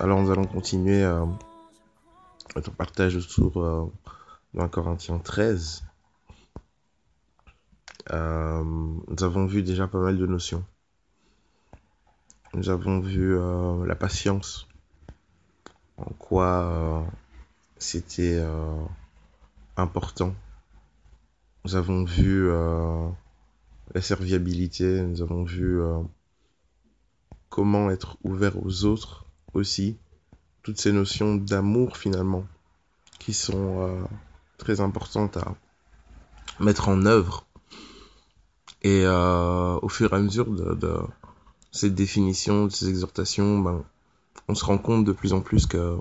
Alors 0.00 0.20
nous 0.20 0.32
allons 0.32 0.44
continuer 0.44 1.04
euh, 1.04 1.24
notre 2.56 2.72
partage 2.72 3.14
autour 3.14 3.62
euh, 3.62 3.86
1 4.58 4.66
Corinthiens 4.66 5.20
13. 5.20 5.84
Euh, 8.10 8.64
nous 8.64 9.22
avons 9.24 9.46
vu 9.46 9.62
déjà 9.62 9.86
pas 9.86 10.00
mal 10.00 10.18
de 10.18 10.26
notions. 10.26 10.64
Nous 12.54 12.70
avons 12.70 12.98
vu 12.98 13.36
euh, 13.36 13.86
la 13.86 13.94
patience, 13.94 14.66
en 15.96 16.10
quoi 16.18 16.64
euh, 16.64 17.02
c'était 17.78 18.36
euh, 18.36 18.84
important. 19.76 20.34
Nous 21.64 21.76
avons 21.76 22.02
vu 22.02 22.50
la 23.94 24.02
serviabilité, 24.02 25.02
nous 25.02 25.22
avons 25.22 25.44
vu 25.44 25.80
comment 27.48 27.90
être 27.90 28.18
ouvert 28.22 28.62
aux 28.62 28.84
autres 28.84 29.23
aussi. 29.54 29.96
Toutes 30.62 30.80
ces 30.80 30.92
notions 30.92 31.34
d'amour 31.34 31.96
finalement 31.96 32.46
qui 33.18 33.32
sont 33.32 33.80
euh, 33.80 34.02
très 34.58 34.80
importantes 34.80 35.36
à 35.36 35.54
mettre 36.60 36.88
en 36.88 37.06
œuvre. 37.06 37.46
Et 38.82 39.02
euh, 39.04 39.78
au 39.80 39.88
fur 39.88 40.12
et 40.12 40.16
à 40.16 40.20
mesure 40.20 40.46
de, 40.46 41.00
ces 41.72 41.90
définitions, 41.90 42.66
de 42.66 42.70
ces 42.70 42.88
exhortations, 42.88 43.58
ben, 43.58 43.82
on 44.48 44.54
se 44.54 44.64
rend 44.64 44.78
compte 44.78 45.04
de 45.04 45.12
plus 45.12 45.32
en 45.32 45.40
plus 45.40 45.66
que 45.66 45.98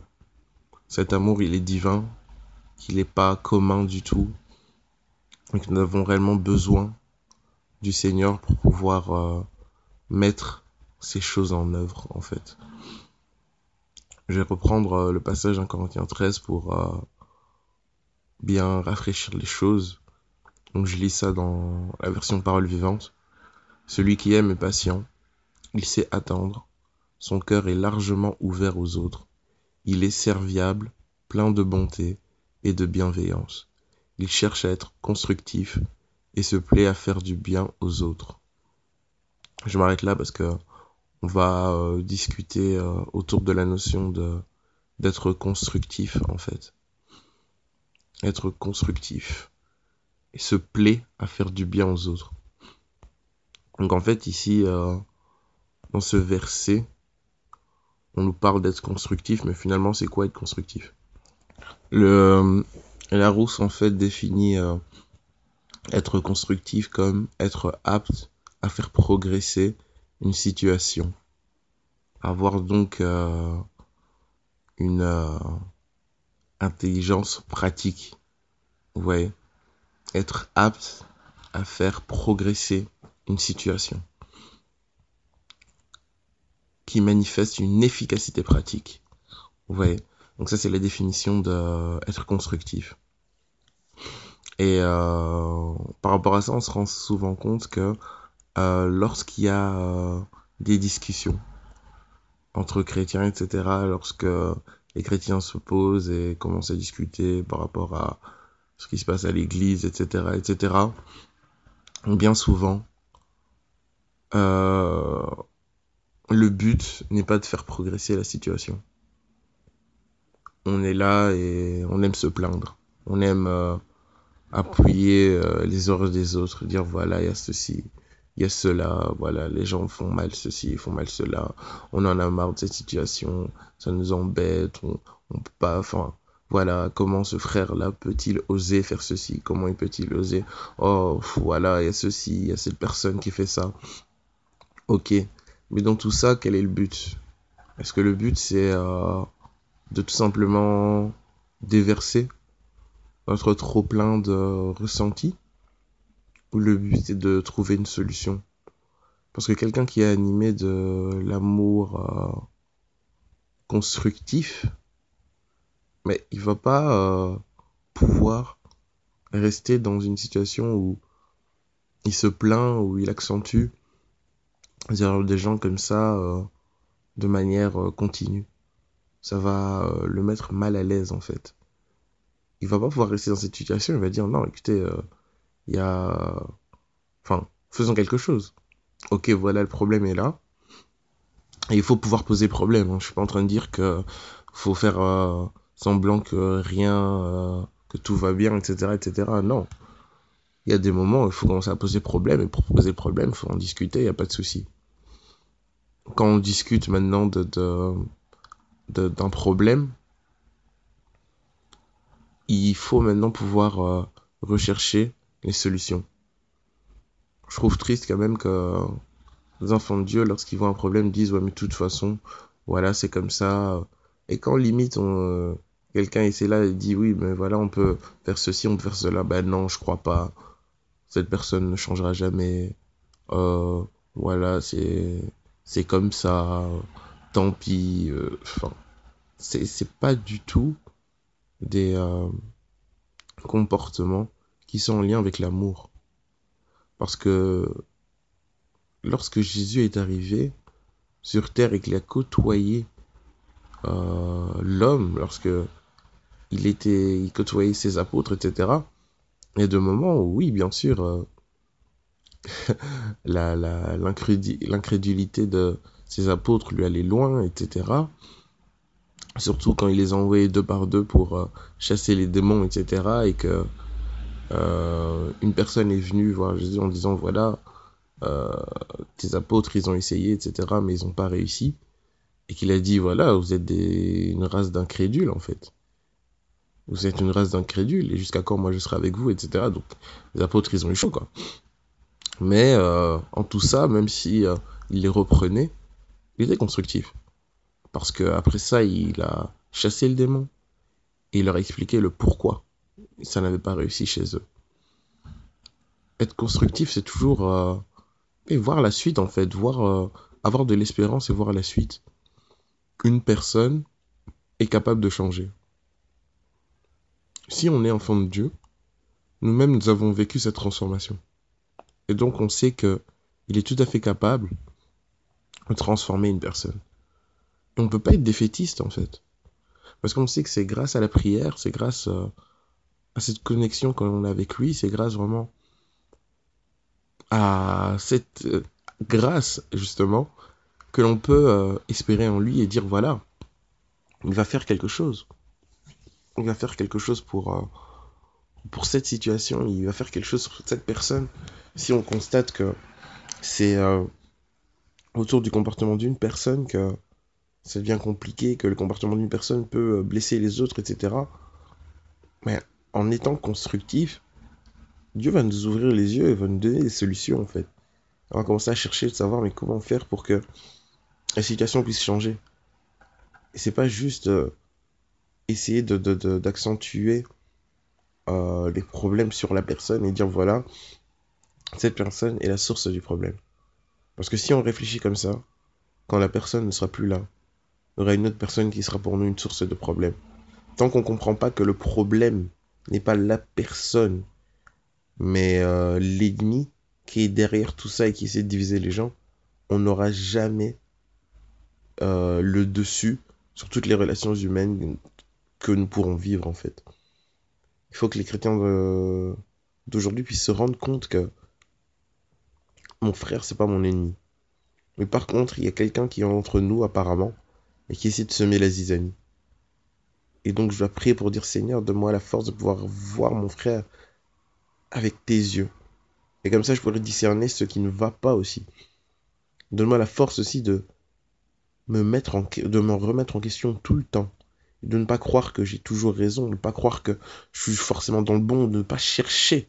cet 0.88 1.14
amour, 1.14 1.42
il 1.42 1.54
est 1.54 1.60
divin, 1.60 2.06
qu'il 2.78 2.96
n'est 2.96 3.06
pas 3.06 3.36
commun 3.36 3.84
du 3.86 4.02
tout, 4.02 4.30
et 5.54 5.60
que 5.60 5.72
nous 5.72 5.80
avons 5.80 6.04
réellement 6.04 6.36
besoin 6.36 6.94
du 7.82 7.92
Seigneur 7.92 8.40
pour 8.40 8.58
pouvoir 8.58 9.16
euh, 9.16 9.42
mettre 10.10 10.64
ces 11.00 11.22
choses 11.22 11.54
en 11.54 11.74
œuvre, 11.74 12.08
en 12.10 12.22
fait. 12.22 12.58
Je 14.30 14.40
vais 14.40 14.48
reprendre 14.48 14.94
euh, 14.94 15.12
le 15.12 15.20
passage 15.20 15.60
1 15.60 15.66
Corinthiens 15.66 16.06
13 16.06 16.40
pour 16.40 16.74
euh, 16.74 16.98
bien 18.42 18.82
rafraîchir 18.82 19.36
les 19.36 19.46
choses. 19.46 20.02
Donc 20.74 20.86
je 20.86 20.96
lis 20.96 21.10
ça 21.10 21.34
dans 21.34 21.92
la 22.00 22.10
version 22.10 22.40
parole 22.42 22.66
vivante. 22.66 23.14
Celui 23.86 24.16
qui 24.16 24.34
aime 24.34 24.52
est 24.52 24.56
patient, 24.56 25.04
il 25.74 25.84
sait 25.84 26.08
attendre, 26.12 26.66
son 27.20 27.40
cœur 27.40 27.68
est 27.68 27.76
largement 27.76 28.38
ouvert 28.40 28.78
aux 28.78 28.96
autres, 28.96 29.28
il 29.86 30.04
est 30.04 30.12
serviable, 30.12 30.92
plein 31.28 31.52
de 31.52 31.64
bonté 31.64 32.18
et 32.64 32.74
de 32.74 32.86
bienveillance. 32.86 33.68
Il 34.20 34.30
cherche 34.30 34.64
à 34.64 34.70
être 34.70 34.94
constructif 35.02 35.80
et 36.36 36.44
se 36.44 36.56
plaît 36.56 36.88
à 36.88 36.94
faire 36.94 37.22
du 37.22 37.36
bien 37.36 37.72
aux 37.82 38.04
autres. 38.04 38.40
Je 39.66 39.78
m'arrête 39.78 40.02
là 40.02 40.16
parce 40.16 40.32
que 40.32 40.52
on 41.24 41.28
va 41.28 41.70
euh, 41.70 42.04
discuter 42.04 42.76
euh, 42.76 42.96
autour 43.14 43.42
de 43.42 43.54
la 43.54 43.64
notion 43.64 44.10
de 44.10 44.40
d'être 45.00 45.32
constructif 45.32 46.18
en 46.28 46.38
fait. 46.38 46.74
Être 48.24 48.50
constructif 48.50 49.50
et 50.34 50.38
se 50.38 50.56
plaît 50.56 51.06
à 51.20 51.26
faire 51.26 51.50
du 51.50 51.66
bien 51.66 51.88
aux 51.88 52.08
autres. 52.08 52.34
Donc 53.80 53.94
en 53.94 54.02
fait 54.02 54.28
ici 54.28 54.64
euh, 54.66 54.98
dans 55.94 56.02
ce 56.02 56.18
verset, 56.18 56.86
on 58.16 58.24
nous 58.24 58.34
parle 58.34 58.62
d'être 58.62 58.82
constructif, 58.82 59.46
mais 59.46 59.54
finalement 59.54 59.94
c'est 59.94 60.08
quoi 60.08 60.26
être 60.26 60.34
constructif? 60.34 60.94
Le 61.90 62.66
Larousse 63.12 63.62
en 63.62 63.70
fait 63.70 63.92
définit 63.92 64.58
être 65.94 66.20
constructif 66.20 66.90
comme 66.90 67.28
être 67.40 67.80
apte 67.86 68.30
à 68.62 68.68
faire 68.68 68.90
progresser 68.90 69.78
une 70.24 70.34
situation. 70.34 71.14
Avoir 72.22 72.62
donc 72.62 73.02
euh, 73.02 73.56
une 74.78 75.02
euh, 75.02 75.38
intelligence 76.60 77.44
pratique. 77.50 78.16
Vous 78.96 79.12
Être 80.16 80.50
apte 80.56 81.06
à 81.52 81.66
faire 81.66 82.02
progresser 82.02 82.88
une 83.28 83.38
situation. 83.38 84.02
Qui 86.86 87.02
manifeste 87.02 87.60
une 87.60 87.84
efficacité 87.84 88.44
pratique. 88.44 89.02
Vous 89.68 89.76
voyez? 89.76 90.00
Donc 90.40 90.50
ça 90.50 90.58
c'est 90.58 90.70
la 90.70 90.80
définition 90.80 91.40
de 91.40 92.00
être 92.08 92.26
constructif. 92.26 92.96
Et 94.60 94.80
euh, 94.80 95.74
par 96.02 96.12
rapport 96.12 96.36
à 96.36 96.42
ça, 96.42 96.52
on 96.52 96.62
se 96.62 96.72
rend 96.72 96.86
souvent 96.86 97.36
compte 97.36 97.68
que 97.68 97.80
euh, 97.82 97.94
lorsqu'il 98.58 99.46
y 99.46 99.50
a 99.50 99.76
euh, 99.78 100.20
des 100.60 100.78
discussions 100.78 101.40
entre 102.54 102.84
chrétiens, 102.84 103.24
etc., 103.24 103.64
lorsque 103.86 104.28
les 104.96 105.04
chrétiens 105.04 105.42
se 105.42 105.58
posent 105.58 106.12
et 106.12 106.36
commencent 106.40 106.72
à 106.72 106.76
discuter 106.76 107.44
par 107.44 107.60
rapport 107.60 107.96
à 107.96 108.20
ce 108.78 108.88
qui 108.88 108.98
se 108.98 109.06
passe 109.06 109.26
à 109.26 109.32
l'église, 109.32 109.86
etc., 109.86 110.26
etc., 110.36 110.74
bien 112.06 112.36
souvent, 112.36 112.86
euh, 114.36 115.26
le 116.30 116.50
but 116.50 117.04
n'est 117.10 117.24
pas 117.24 117.40
de 117.40 117.46
faire 117.46 117.64
progresser 117.64 118.16
la 118.16 118.24
situation. 118.24 118.82
On 120.66 120.84
est 120.84 120.94
là 120.94 121.32
et 121.32 121.86
on 121.90 122.02
aime 122.04 122.16
se 122.16 122.28
plaindre. 122.28 122.78
On 123.06 123.22
aime 123.22 123.48
euh, 123.48 123.76
appuyer 124.52 125.30
euh, 125.30 125.66
les 125.66 125.90
ordres 125.90 126.10
des 126.10 126.36
autres, 126.36 126.66
dire 126.66 126.84
voilà, 126.84 127.22
il 127.22 127.26
y 127.26 127.30
a 127.30 127.36
ceci, 127.36 127.84
il 128.36 128.44
y 128.44 128.46
a 128.46 128.50
cela, 128.50 129.12
voilà, 129.20 129.48
les 129.48 129.66
gens 129.66 129.88
font 129.88 130.10
mal 130.10 130.34
ceci, 130.34 130.76
font 130.78 130.92
mal 130.92 131.08
cela, 131.08 131.52
on 131.92 132.06
en 132.06 132.20
a 132.20 132.30
marre 132.30 132.54
de 132.54 132.60
cette 132.60 132.74
situation, 132.74 133.50
ça 133.78 133.92
nous 133.92 134.12
embête, 134.12 134.80
on, 134.84 135.00
on 135.30 135.40
peut 135.40 135.52
pas, 135.60 135.80
enfin, 135.80 136.14
voilà, 136.50 136.92
comment 136.94 137.24
ce 137.24 137.38
frère-là 137.38 137.92
peut-il 137.92 138.42
oser 138.48 138.84
faire 138.84 139.02
ceci, 139.02 139.42
comment 139.42 139.68
il 139.68 139.76
peut-il 139.76 140.14
oser, 140.14 140.46
oh, 140.78 141.20
voilà, 141.38 141.82
il 141.82 141.86
y 141.86 141.90
a 141.90 141.94
ceci, 141.94 142.36
il 142.42 142.48
y 142.48 142.52
a 142.52 142.58
cette 142.58 142.78
personne 142.78 143.20
qui 143.20 143.32
fait 143.32 143.46
ça. 143.46 143.74
Ok, 144.88 145.14
mais 145.72 145.82
dans 145.82 145.96
tout 145.96 146.12
ça, 146.12 146.36
quel 146.36 146.56
est 146.56 146.62
le 146.62 146.68
but? 146.68 147.18
Est-ce 147.80 147.94
que 147.94 148.02
le 148.02 148.14
but 148.14 148.38
c'est 148.38 148.72
euh, 148.72 149.22
de 149.92 150.02
tout 150.02 150.14
simplement 150.14 151.12
déverser 151.62 152.28
notre 153.28 153.54
trop 153.54 153.82
plein 153.82 154.20
de 154.20 154.74
ressentis? 154.80 155.36
Ou 156.54 156.60
le 156.60 156.78
but 156.78 157.10
est 157.10 157.16
de 157.16 157.42
trouver 157.42 157.76
une 157.76 157.86
solution. 157.86 158.42
Parce 159.34 159.48
que 159.48 159.54
quelqu'un 159.54 159.86
qui 159.86 160.02
est 160.02 160.12
animé 160.12 160.54
de 160.54 161.10
l'amour 161.26 162.00
euh, 162.00 162.40
constructif 163.68 164.66
mais 166.06 166.26
il 166.32 166.42
va 166.42 166.56
pas 166.56 166.94
euh, 166.94 167.36
pouvoir 167.94 168.60
rester 169.32 169.80
dans 169.80 170.00
une 170.00 170.18
situation 170.18 170.74
où 170.76 171.00
il 172.06 172.14
se 172.14 172.28
plaint 172.28 172.80
où 172.82 173.00
il 173.00 173.10
accentue 173.10 173.72
des 174.90 175.38
gens 175.38 175.58
comme 175.58 175.78
ça 175.78 176.16
euh, 176.16 176.44
de 177.16 177.28
manière 177.28 177.92
continue. 177.96 178.46
Ça 179.22 179.40
va 179.40 179.90
le 180.06 180.22
mettre 180.22 180.52
mal 180.52 180.76
à 180.76 180.84
l'aise 180.84 181.14
en 181.14 181.22
fait. 181.22 181.56
Il 182.60 182.68
va 182.68 182.80
pas 182.80 182.90
pouvoir 182.90 183.10
rester 183.10 183.32
dans 183.32 183.38
cette 183.38 183.56
situation 183.56 183.96
il 183.96 184.02
va 184.02 184.10
dire 184.10 184.28
non 184.28 184.46
écoutez 184.46 184.86
il 185.68 185.76
y 185.76 185.80
a 185.80 186.44
enfin 187.26 187.48
faisons 187.72 187.94
quelque 187.96 188.18
chose. 188.18 188.56
Ok 189.12 189.30
voilà 189.32 189.62
le 189.62 189.70
problème 189.70 190.06
est 190.06 190.16
là. 190.16 190.40
Et 191.70 191.76
il 191.76 191.84
faut 191.84 191.96
pouvoir 191.98 192.24
poser 192.24 192.48
problème 192.48 192.90
hein. 192.92 192.98
je 193.00 193.06
suis 193.06 193.14
pas 193.14 193.22
en 193.22 193.26
train 193.28 193.42
de 193.44 193.48
dire 193.48 193.70
que 193.72 194.04
faut 194.54 194.74
faire 194.76 195.00
euh, 195.00 195.46
semblant 195.76 196.20
que 196.20 196.62
rien 196.62 196.96
euh, 197.26 197.62
que 197.90 197.98
tout 197.98 198.16
va 198.16 198.32
bien 198.34 198.56
etc 198.58 198.92
etc 198.94 199.30
non. 199.44 199.68
Il 200.66 200.72
y 200.72 200.76
a 200.76 200.80
des 200.80 200.92
moments 200.92 201.24
où 201.24 201.28
il 201.28 201.32
faut 201.34 201.48
commencer 201.48 201.70
à 201.70 201.78
poser 201.78 202.02
problème 202.02 202.42
et 202.42 202.48
pour 202.48 202.64
poser 202.66 202.94
problème 202.94 203.30
il 203.30 203.36
faut 203.36 203.50
en 203.52 203.56
discuter 203.58 204.00
il 204.00 204.06
y 204.06 204.10
a 204.10 204.14
pas 204.14 204.26
de 204.26 204.32
souci. 204.34 204.66
Quand 206.16 206.26
on 206.28 206.38
discute 206.40 206.88
maintenant 206.88 207.26
de 207.26 207.44
de- 207.44 209.10
d'un 209.10 209.30
problème 209.30 209.92
il 212.48 212.74
faut 212.76 213.02
maintenant 213.02 213.32
pouvoir 213.32 213.84
euh, 213.84 214.06
rechercher 214.42 215.14
les 215.44 215.54
solutions 215.54 216.04
je 217.50 217.56
trouve 217.56 217.78
triste 217.78 218.08
quand 218.08 218.18
même 218.18 218.38
que 218.38 218.76
les 219.62 219.72
enfants 219.74 219.98
de 219.98 220.04
Dieu 220.04 220.24
lorsqu'ils 220.24 220.58
voient 220.58 220.70
un 220.70 220.74
problème 220.74 221.12
disent 221.12 221.32
ouais 221.34 221.42
mais 221.42 221.52
de 221.52 221.56
toute 221.56 221.74
façon 221.74 222.18
voilà 222.68 222.94
c'est 222.94 223.10
comme 223.10 223.30
ça 223.30 223.86
Et 224.30 224.40
quand 224.40 224.56
limite 224.58 224.98
euh, 224.98 225.56
quelqu'un 225.94 226.24
essaie 226.24 226.48
là 226.48 226.64
et 226.64 226.74
dit 226.74 226.96
oui, 226.96 227.14
mais 227.14 227.34
voilà, 227.34 227.58
on 227.58 227.70
peut 227.70 227.98
faire 228.26 228.38
ceci, 228.38 228.68
on 228.68 228.78
peut 228.78 228.84
faire 228.84 228.96
cela, 228.96 229.24
ben 229.24 229.46
non, 229.46 229.68
je 229.68 229.80
crois 229.80 229.98
pas. 229.98 230.32
Cette 231.10 231.30
personne 231.30 231.70
ne 231.72 231.76
changera 231.76 232.14
jamais. 232.14 232.76
Euh, 233.32 233.84
voilà, 234.16 234.62
c'est 234.62 235.22
c'est 235.64 235.84
comme 235.86 236.12
ça. 236.12 236.64
Tant 237.34 237.52
pis. 237.52 238.10
Euh, 238.12 238.40
enfin, 238.44 238.74
c'est 239.38 239.66
c'est 239.66 239.90
pas 239.92 240.16
du 240.16 240.40
tout 240.42 240.76
des 241.62 241.96
euh, 241.96 242.28
comportements 243.44 244.28
qui 244.74 244.80
sont 244.80 244.96
en 244.96 245.02
lien 245.04 245.20
avec 245.20 245.38
l'amour. 245.38 245.92
Parce 246.98 247.16
que 247.16 247.72
lorsque 249.04 249.40
Jésus 249.40 249.84
est 249.84 249.98
arrivé 249.98 250.52
sur 251.22 251.52
terre 251.52 251.74
et 251.74 251.80
qu'il 251.80 251.94
a 251.94 252.00
côtoyé 252.00 252.88
euh, 253.86 254.48
l'homme, 254.64 255.20
lorsque 255.20 255.50
il 256.50 256.66
était, 256.66 257.20
il 257.20 257.32
côtoyait 257.32 257.76
ses 257.76 258.00
apôtres, 258.00 258.34
etc. 258.34 258.68
A 259.58 259.68
des 259.68 259.78
moments 259.78 260.16
où, 260.16 260.38
oui, 260.38 260.50
bien 260.50 260.72
sûr, 260.72 261.04
euh, 261.04 261.28
l'incrédulité 263.26 265.46
de 265.46 265.80
ses 266.08 266.30
apôtres 266.30 266.74
lui 266.74 266.84
allait 266.84 267.04
loin, 267.04 267.44
etc. 267.44 267.86
Surtout 269.38 269.76
quand 269.76 269.88
il 269.88 269.98
les 269.98 270.14
envoyait 270.14 270.48
deux 270.48 270.64
par 270.64 270.88
deux 270.88 271.04
pour 271.04 271.38
euh, 271.38 271.46
chasser 271.78 272.16
les 272.16 272.26
démons, 272.26 272.64
etc. 272.64 273.04
Et 273.26 273.34
que 273.34 273.68
une 275.42 275.54
personne 275.54 275.92
est 275.92 276.00
venue 276.00 276.32
voir 276.32 276.58
Jésus 276.58 276.80
en 276.80 276.88
disant 276.88 277.16
voilà, 277.16 277.60
euh, 278.24 278.54
tes 279.18 279.36
apôtres 279.36 279.76
ils 279.76 279.90
ont 279.90 279.94
essayé, 279.94 280.34
etc. 280.34 280.68
Mais 280.82 280.98
ils 280.98 281.06
n'ont 281.06 281.14
pas 281.14 281.28
réussi. 281.28 281.76
Et 282.50 282.56
qu'il 282.56 282.72
a 282.72 282.80
dit 282.80 283.00
voilà, 283.00 283.34
vous 283.34 283.54
êtes 283.54 283.70
une 283.70 284.44
race 284.44 284.72
d'incrédules 284.72 285.30
en 285.30 285.40
fait. 285.40 285.74
Vous 286.88 287.08
êtes 287.08 287.22
une 287.22 287.32
race 287.32 287.52
d'incrédules 287.52 288.12
et 288.14 288.18
jusqu'à 288.18 288.42
quand 288.42 288.58
moi 288.58 288.72
je 288.72 288.80
serai 288.80 288.98
avec 288.98 289.18
vous, 289.18 289.30
etc. 289.30 289.70
Donc 289.74 289.86
les 290.36 290.42
apôtres 290.42 290.74
ils 290.74 290.86
ont 290.86 290.92
eu 290.92 290.96
chaud 290.96 291.10
quoi. 291.10 291.30
Mais 292.42 292.74
euh, 292.74 293.18
en 293.32 293.44
tout 293.44 293.60
ça, 293.60 293.88
même 293.88 294.10
si 294.10 294.46
euh, 294.46 294.56
il 294.90 295.02
les 295.02 295.08
reprenait, 295.08 295.72
il 296.38 296.46
était 296.46 296.58
constructif. 296.58 297.14
Parce 297.92 298.12
que 298.12 298.24
après 298.24 298.58
ça, 298.58 298.84
il 298.84 299.22
a 299.22 299.54
chassé 299.72 300.10
le 300.10 300.16
démon 300.16 300.48
et 301.32 301.40
il 301.40 301.46
leur 301.46 301.56
a 301.56 301.60
expliqué 301.60 302.00
le 302.02 302.10
pourquoi 302.10 302.64
ça 303.22 303.42
n'avait 303.42 303.60
pas 303.60 303.76
réussi 303.76 304.06
chez 304.06 304.36
eux. 304.36 304.46
Être 306.20 306.36
constructif, 306.36 306.92
c'est 306.92 307.02
toujours 307.02 307.48
euh, 307.50 307.78
voir 308.52 308.82
la 308.82 308.92
suite 308.92 309.20
en 309.20 309.28
fait, 309.28 309.54
voir 309.54 309.86
euh, 309.86 310.12
avoir 310.44 310.66
de 310.66 310.76
l'espérance 310.76 311.30
et 311.30 311.34
voir 311.34 311.54
la 311.54 311.64
suite. 311.64 312.02
Une 313.04 313.22
personne 313.22 313.84
est 314.60 314.68
capable 314.68 315.02
de 315.02 315.10
changer. 315.10 315.52
Si 317.50 317.70
on 317.70 317.84
est 317.84 317.92
enfant 317.92 318.16
de 318.16 318.26
Dieu, 318.26 318.52
nous-mêmes 319.42 319.72
nous 319.72 319.90
avons 319.90 320.12
vécu 320.12 320.40
cette 320.40 320.56
transformation. 320.56 321.18
Et 322.08 322.14
donc 322.14 322.40
on 322.40 322.50
sait 322.50 322.72
que 322.72 323.02
il 323.50 323.58
est 323.58 323.68
tout 323.68 323.76
à 323.80 323.86
fait 323.86 324.00
capable 324.00 324.50
de 325.70 325.74
transformer 325.76 326.30
une 326.30 326.40
personne. 326.40 326.80
Et 327.76 327.82
on 327.82 327.84
ne 327.84 327.90
peut 327.90 328.00
pas 328.00 328.14
être 328.14 328.24
défaitiste 328.24 328.82
en 328.82 328.90
fait. 328.90 329.22
Parce 330.02 330.14
qu'on 330.14 330.28
sait 330.28 330.44
que 330.44 330.50
c'est 330.50 330.66
grâce 330.66 330.96
à 330.96 331.02
la 331.02 331.08
prière, 331.08 331.58
c'est 331.58 331.72
grâce 331.72 332.08
euh, 332.08 332.28
à 333.16 333.22
cette 333.22 333.44
connexion 333.44 333.94
qu'on 333.94 334.24
a 334.24 334.30
avec 334.30 334.56
lui, 334.58 334.74
c'est 334.74 334.90
grâce 334.90 335.14
vraiment 335.14 335.52
à 337.32 337.96
cette 338.00 338.46
euh, 338.46 338.64
grâce 339.08 339.62
justement 339.74 340.30
que 340.92 341.02
l'on 341.02 341.18
peut 341.18 341.50
euh, 341.50 341.78
espérer 341.90 342.28
en 342.28 342.40
lui 342.40 342.62
et 342.62 342.68
dire 342.68 342.86
voilà, 342.86 343.22
il 344.24 344.34
va 344.34 344.46
faire 344.46 344.66
quelque 344.66 344.88
chose. 344.88 345.28
Il 346.38 346.46
va 346.46 346.56
faire 346.56 346.76
quelque 346.76 346.98
chose 346.98 347.22
pour, 347.22 347.70
pour 348.72 348.86
cette 348.88 349.06
situation, 349.06 349.68
il 349.68 349.86
va 349.86 349.94
faire 349.94 350.10
quelque 350.10 350.26
chose 350.26 350.48
pour 350.48 350.66
cette 350.66 350.86
personne 350.86 351.28
si 351.76 351.94
on 351.94 352.02
constate 352.02 352.52
que 352.52 352.74
c'est 353.42 353.76
euh, 353.76 354.04
autour 355.14 355.42
du 355.42 355.52
comportement 355.52 355.96
d'une 355.96 356.18
personne 356.18 356.68
que 356.68 356.92
ça 357.64 357.80
devient 357.80 358.00
compliqué, 358.02 358.58
que 358.58 358.68
le 358.68 358.76
comportement 358.76 359.16
d'une 359.16 359.30
personne 359.30 359.68
peut 359.68 360.00
euh, 360.00 360.04
blesser 360.04 360.40
les 360.40 360.62
autres, 360.62 360.80
etc. 360.80 361.16
Mais 362.46 362.62
en 362.94 363.12
étant 363.12 363.36
constructif, 363.36 364.22
Dieu 365.16 365.32
va 365.32 365.44
nous 365.44 365.68
ouvrir 365.68 365.88
les 365.88 366.18
yeux 366.18 366.30
et 366.30 366.36
va 366.36 366.48
nous 366.48 366.60
donner 366.60 366.82
des 366.82 366.90
solutions 366.90 367.42
en 367.42 367.46
fait. 367.46 367.68
On 368.32 368.40
va 368.40 368.44
commencer 368.44 368.72
à 368.72 368.76
chercher 368.76 369.08
de 369.08 369.14
savoir 369.14 369.42
mais 369.42 369.52
comment 369.52 369.80
faire 369.80 370.06
pour 370.06 370.24
que 370.24 370.42
la 371.36 371.44
situation 371.44 371.84
puisse 371.84 372.02
changer. 372.02 372.38
Et 373.54 373.60
c'est 373.60 373.72
pas 373.72 373.88
juste 373.88 374.28
euh, 374.28 374.56
essayer 375.48 375.84
d'accentuer 375.84 377.24
de, 378.28 378.70
les 378.70 378.82
problèmes 378.82 379.32
sur 379.32 379.54
la 379.54 379.62
personne 379.62 380.06
et 380.06 380.12
dire 380.12 380.28
voilà, 380.28 380.64
cette 381.78 381.96
personne 381.96 382.38
est 382.42 382.48
la 382.48 382.58
source 382.58 382.88
du 382.88 383.02
problème. 383.02 383.36
Parce 384.16 384.30
que 384.30 384.38
si 384.38 384.54
on 384.54 384.62
réfléchit 384.62 385.00
comme 385.00 385.16
ça, 385.16 385.32
quand 386.08 386.18
la 386.18 386.30
personne 386.30 386.66
ne 386.66 386.72
sera 386.72 386.88
plus 386.88 387.08
là, 387.08 387.22
il 387.98 388.02
y 388.02 388.04
aura 388.04 388.14
une 388.14 388.28
autre 388.28 388.38
personne 388.38 388.72
qui 388.72 388.82
sera 388.82 389.00
pour 389.00 389.18
nous 389.18 389.26
une 389.26 389.38
source 389.38 389.68
de 389.68 389.76
problème. 389.76 390.14
Tant 390.78 390.90
qu'on 390.90 391.00
ne 391.00 391.04
comprend 391.04 391.36
pas 391.36 391.52
que 391.52 391.64
le 391.64 391.76
problème 391.76 392.50
n'est 392.90 393.00
pas 393.00 393.16
la 393.16 393.38
personne, 393.38 394.24
mais 395.20 395.60
euh, 395.60 396.00
l'ennemi 396.00 396.70
qui 397.06 397.22
est 397.22 397.30
derrière 397.30 397.76
tout 397.76 397.90
ça 397.90 398.08
et 398.08 398.14
qui 398.14 398.26
essaie 398.26 398.44
de 398.44 398.48
diviser 398.48 398.80
les 398.80 398.92
gens, 398.92 399.14
on 399.70 399.80
n'aura 399.80 400.12
jamais 400.12 400.78
euh, 402.02 402.42
le 402.42 402.66
dessus 402.66 403.20
sur 403.56 403.70
toutes 403.70 403.86
les 403.86 403.96
relations 403.96 404.34
humaines 404.34 404.98
que 405.60 405.72
nous 405.72 405.88
pourrons 405.88 406.16
vivre 406.16 406.48
en 406.48 406.54
fait. 406.54 406.84
Il 407.92 407.98
faut 407.98 408.10
que 408.10 408.18
les 408.18 408.24
chrétiens 408.24 408.58
d'aujourd'hui 409.88 410.24
puissent 410.24 410.44
se 410.44 410.52
rendre 410.52 410.78
compte 410.78 411.08
que 411.08 411.30
mon 413.04 413.14
frère, 413.14 413.44
c'est 413.44 413.58
pas 413.58 413.68
mon 413.68 413.84
ennemi. 413.84 414.16
Mais 414.98 415.06
par 415.06 415.28
contre, 415.28 415.60
il 415.60 415.66
y 415.66 415.68
a 415.68 415.72
quelqu'un 415.72 416.08
qui 416.08 416.22
est 416.22 416.26
entre 416.26 416.60
nous, 416.60 416.84
apparemment, 416.84 417.34
et 417.90 417.96
qui 417.96 418.08
essaie 418.08 418.26
de 418.26 418.32
semer 418.32 418.60
la 418.60 418.70
zizanie. 418.70 419.14
Et 420.46 420.54
donc, 420.54 420.72
je 420.72 420.80
dois 420.80 420.90
prier 420.90 421.16
pour 421.16 421.32
dire 421.32 421.46
Seigneur, 421.46 421.82
donne-moi 421.82 422.12
la 422.12 422.20
force 422.20 422.46
de 422.46 422.52
pouvoir 422.52 422.78
voir 422.86 423.32
mon 423.34 423.50
frère 423.50 423.84
avec 424.92 425.26
tes 425.26 425.38
yeux. 425.38 425.70
Et 426.44 426.50
comme 426.50 426.64
ça, 426.64 426.76
je 426.76 426.82
pourrais 426.82 427.00
discerner 427.00 427.48
ce 427.48 427.64
qui 427.64 427.80
ne 427.80 427.90
va 427.90 428.12
pas 428.12 428.36
aussi. 428.36 428.66
Donne-moi 429.72 429.98
la 429.98 430.06
force 430.06 430.40
aussi 430.40 430.62
de 430.62 430.86
me 431.88 432.04
mettre 432.04 432.36
en, 432.36 432.48
de 432.58 432.80
me 432.80 432.94
remettre 432.94 433.36
en 433.36 433.40
question 433.40 433.74
tout 433.74 433.96
le 433.96 434.04
temps. 434.04 434.32
De 434.84 434.98
ne 434.98 435.06
pas 435.06 435.18
croire 435.18 435.54
que 435.54 435.64
j'ai 435.64 435.80
toujours 435.80 436.14
raison, 436.14 436.46
de 436.46 436.52
ne 436.52 436.56
pas 436.56 436.74
croire 436.74 437.04
que 437.04 437.18
je 437.54 437.62
suis 437.62 437.76
forcément 437.76 438.22
dans 438.22 438.34
le 438.34 438.42
bon, 438.42 438.68
de 438.68 438.80
ne 438.80 438.84
pas 438.84 438.98
chercher 438.98 439.68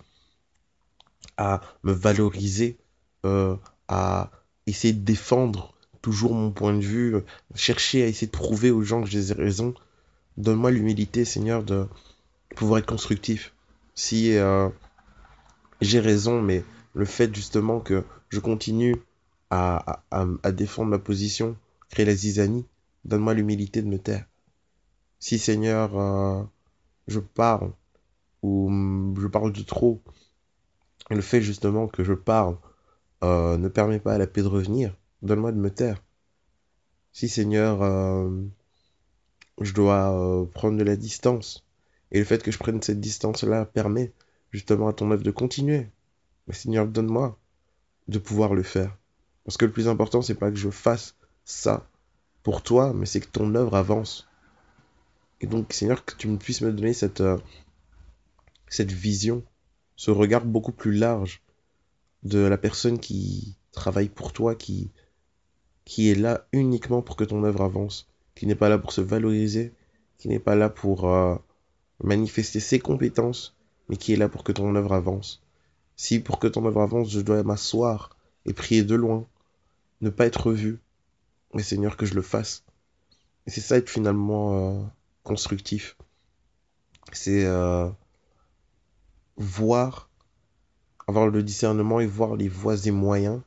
à 1.36 1.60
me 1.84 1.92
valoriser 1.92 2.76
euh, 3.24 3.56
à 3.88 4.30
essayer 4.66 4.92
de 4.92 5.04
défendre 5.04 5.74
toujours 6.02 6.34
mon 6.34 6.50
point 6.50 6.74
de 6.74 6.80
vue, 6.80 7.16
chercher 7.54 8.02
à 8.02 8.06
essayer 8.06 8.26
de 8.26 8.32
prouver 8.32 8.70
aux 8.70 8.82
gens 8.82 9.02
que 9.02 9.08
j'ai 9.08 9.32
raison. 9.32 9.74
Donne-moi 10.36 10.70
l'humilité, 10.70 11.24
Seigneur, 11.24 11.62
de 11.62 11.86
pouvoir 12.56 12.78
être 12.78 12.86
constructif. 12.86 13.54
Si 13.94 14.36
euh, 14.36 14.68
j'ai 15.80 16.00
raison, 16.00 16.40
mais 16.42 16.64
le 16.94 17.04
fait 17.04 17.34
justement 17.34 17.80
que 17.80 18.04
je 18.30 18.40
continue 18.40 18.96
à, 19.50 20.02
défendre 20.52 20.90
ma 20.90 20.98
position, 20.98 21.56
créer 21.90 22.04
la 22.04 22.14
zizanie, 22.14 22.66
donne-moi 23.04 23.34
l'humilité 23.34 23.82
de 23.82 23.86
me 23.86 23.98
taire. 23.98 24.26
Si, 25.20 25.38
Seigneur, 25.38 25.96
euh, 25.96 26.42
je 27.06 27.20
parle, 27.20 27.70
ou 28.42 28.68
je 29.20 29.26
parle 29.28 29.52
de 29.52 29.62
trop, 29.62 30.02
le 31.10 31.20
fait 31.20 31.40
justement 31.40 31.86
que 31.86 32.02
je 32.02 32.14
parle 32.14 32.56
euh, 33.22 33.56
ne 33.56 33.68
permet 33.68 34.00
pas 34.00 34.14
à 34.14 34.18
la 34.18 34.26
paix 34.26 34.42
de 34.42 34.48
revenir, 34.48 34.96
donne-moi 35.22 35.52
de 35.52 35.58
me 35.58 35.70
taire. 35.70 36.02
Si 37.12 37.28
Seigneur, 37.28 37.82
euh, 37.82 38.28
je 39.60 39.72
dois 39.72 40.12
euh, 40.12 40.44
prendre 40.46 40.78
de 40.78 40.84
la 40.84 40.96
distance, 40.96 41.64
et 42.10 42.18
le 42.18 42.24
fait 42.24 42.42
que 42.42 42.50
je 42.50 42.58
prenne 42.58 42.82
cette 42.82 43.00
distance-là 43.00 43.64
permet 43.66 44.12
justement 44.50 44.88
à 44.88 44.92
ton 44.92 45.10
œuvre 45.10 45.22
de 45.22 45.30
continuer, 45.30 45.88
mais 46.46 46.54
Seigneur, 46.54 46.86
donne-moi 46.86 47.38
de 48.08 48.18
pouvoir 48.18 48.54
le 48.54 48.62
faire. 48.62 48.96
Parce 49.44 49.56
que 49.56 49.64
le 49.64 49.72
plus 49.72 49.88
important, 49.88 50.22
c'est 50.22 50.34
pas 50.34 50.50
que 50.50 50.56
je 50.56 50.70
fasse 50.70 51.16
ça 51.44 51.88
pour 52.42 52.62
toi, 52.62 52.92
mais 52.94 53.06
c'est 53.06 53.20
que 53.20 53.28
ton 53.28 53.54
œuvre 53.54 53.76
avance. 53.76 54.28
Et 55.40 55.46
donc, 55.46 55.72
Seigneur, 55.72 56.04
que 56.04 56.14
tu 56.14 56.28
me 56.28 56.38
puisses 56.38 56.60
me 56.60 56.72
donner 56.72 56.94
cette, 56.94 57.22
cette 58.68 58.92
vision, 58.92 59.42
ce 59.96 60.10
regard 60.10 60.44
beaucoup 60.44 60.72
plus 60.72 60.92
large 60.92 61.42
de 62.22 62.38
la 62.38 62.58
personne 62.58 62.98
qui 62.98 63.56
travaille 63.72 64.08
pour 64.08 64.32
toi, 64.32 64.54
qui, 64.54 64.90
qui 65.84 66.10
est 66.10 66.14
là 66.14 66.46
uniquement 66.52 67.02
pour 67.02 67.16
que 67.16 67.24
ton 67.24 67.44
œuvre 67.44 67.62
avance, 67.62 68.08
qui 68.34 68.46
n'est 68.46 68.54
pas 68.54 68.68
là 68.68 68.78
pour 68.78 68.92
se 68.92 69.00
valoriser, 69.00 69.72
qui 70.18 70.28
n'est 70.28 70.38
pas 70.38 70.54
là 70.54 70.68
pour 70.68 71.08
euh, 71.08 71.36
manifester 72.02 72.60
ses 72.60 72.78
compétences, 72.78 73.56
mais 73.88 73.96
qui 73.96 74.12
est 74.12 74.16
là 74.16 74.28
pour 74.28 74.44
que 74.44 74.52
ton 74.52 74.74
œuvre 74.74 74.92
avance. 74.92 75.42
Si 75.96 76.18
pour 76.18 76.38
que 76.38 76.46
ton 76.46 76.64
œuvre 76.66 76.82
avance, 76.82 77.10
je 77.10 77.20
dois 77.20 77.42
m'asseoir 77.42 78.16
et 78.46 78.52
prier 78.52 78.82
de 78.82 78.94
loin, 78.94 79.26
ne 80.00 80.10
pas 80.10 80.26
être 80.26 80.52
vu, 80.52 80.80
mais 81.54 81.62
Seigneur, 81.62 81.96
que 81.96 82.06
je 82.06 82.14
le 82.14 82.22
fasse. 82.22 82.64
Et 83.46 83.50
c'est 83.50 83.60
ça 83.60 83.76
être 83.76 83.90
finalement 83.90 84.54
euh, 84.54 84.82
constructif. 85.22 85.96
C'est 87.12 87.44
euh, 87.44 87.88
voir, 89.36 90.10
avoir 91.06 91.28
le 91.28 91.42
discernement 91.42 92.00
et 92.00 92.06
voir 92.06 92.36
les 92.36 92.48
voies 92.48 92.86
et 92.86 92.90
moyens 92.90 93.40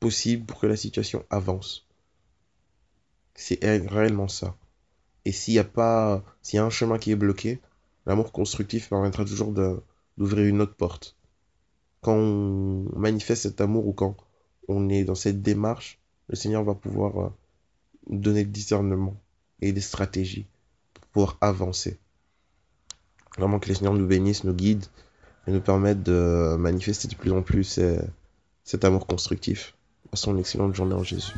possibles 0.00 0.44
pour 0.44 0.60
que 0.60 0.66
la 0.66 0.76
situation 0.76 1.24
avance. 1.30 1.86
C'est 3.34 3.58
réellement 3.62 4.28
ça. 4.28 4.56
Et 5.24 5.32
s'il 5.32 5.54
y 5.54 5.58
a 5.58 5.64
pas, 5.64 6.22
s'il 6.42 6.58
y 6.58 6.60
a 6.60 6.64
un 6.64 6.70
chemin 6.70 6.98
qui 6.98 7.10
est 7.10 7.16
bloqué, 7.16 7.60
l'amour 8.06 8.32
constructif 8.32 8.88
permettra 8.88 9.24
toujours 9.24 9.52
d'ouvrir 9.52 10.46
une 10.46 10.60
autre 10.60 10.74
porte. 10.74 11.16
Quand 12.00 12.14
on 12.14 12.86
manifeste 12.96 13.42
cet 13.42 13.60
amour 13.60 13.86
ou 13.86 13.92
quand 13.92 14.16
on 14.68 14.88
est 14.88 15.04
dans 15.04 15.14
cette 15.14 15.42
démarche, 15.42 15.98
le 16.28 16.36
Seigneur 16.36 16.64
va 16.64 16.74
pouvoir 16.74 17.18
euh, 17.18 17.28
donner 18.08 18.44
le 18.44 18.50
discernement 18.50 19.16
et 19.60 19.72
des 19.72 19.80
stratégies 19.80 20.46
pour 20.94 21.06
pouvoir 21.10 21.38
avancer. 21.40 21.98
Vraiment 23.38 23.58
que 23.58 23.68
les 23.68 23.74
Seigneur 23.74 23.94
nous 23.94 24.06
bénissent, 24.06 24.44
nous 24.44 24.54
guident 24.54 24.86
et 25.46 25.52
nous 25.52 25.60
permettent 25.60 26.02
de 26.02 26.56
manifester 26.58 27.08
de 27.08 27.14
plus 27.14 27.32
en 27.32 27.42
plus 27.42 27.80
cet 28.64 28.84
amour 28.84 29.06
constructif. 29.06 29.74
Passons 30.10 30.32
une 30.32 30.40
excellente 30.40 30.74
journée 30.74 30.94
en 30.94 31.02
Jésus. 31.02 31.34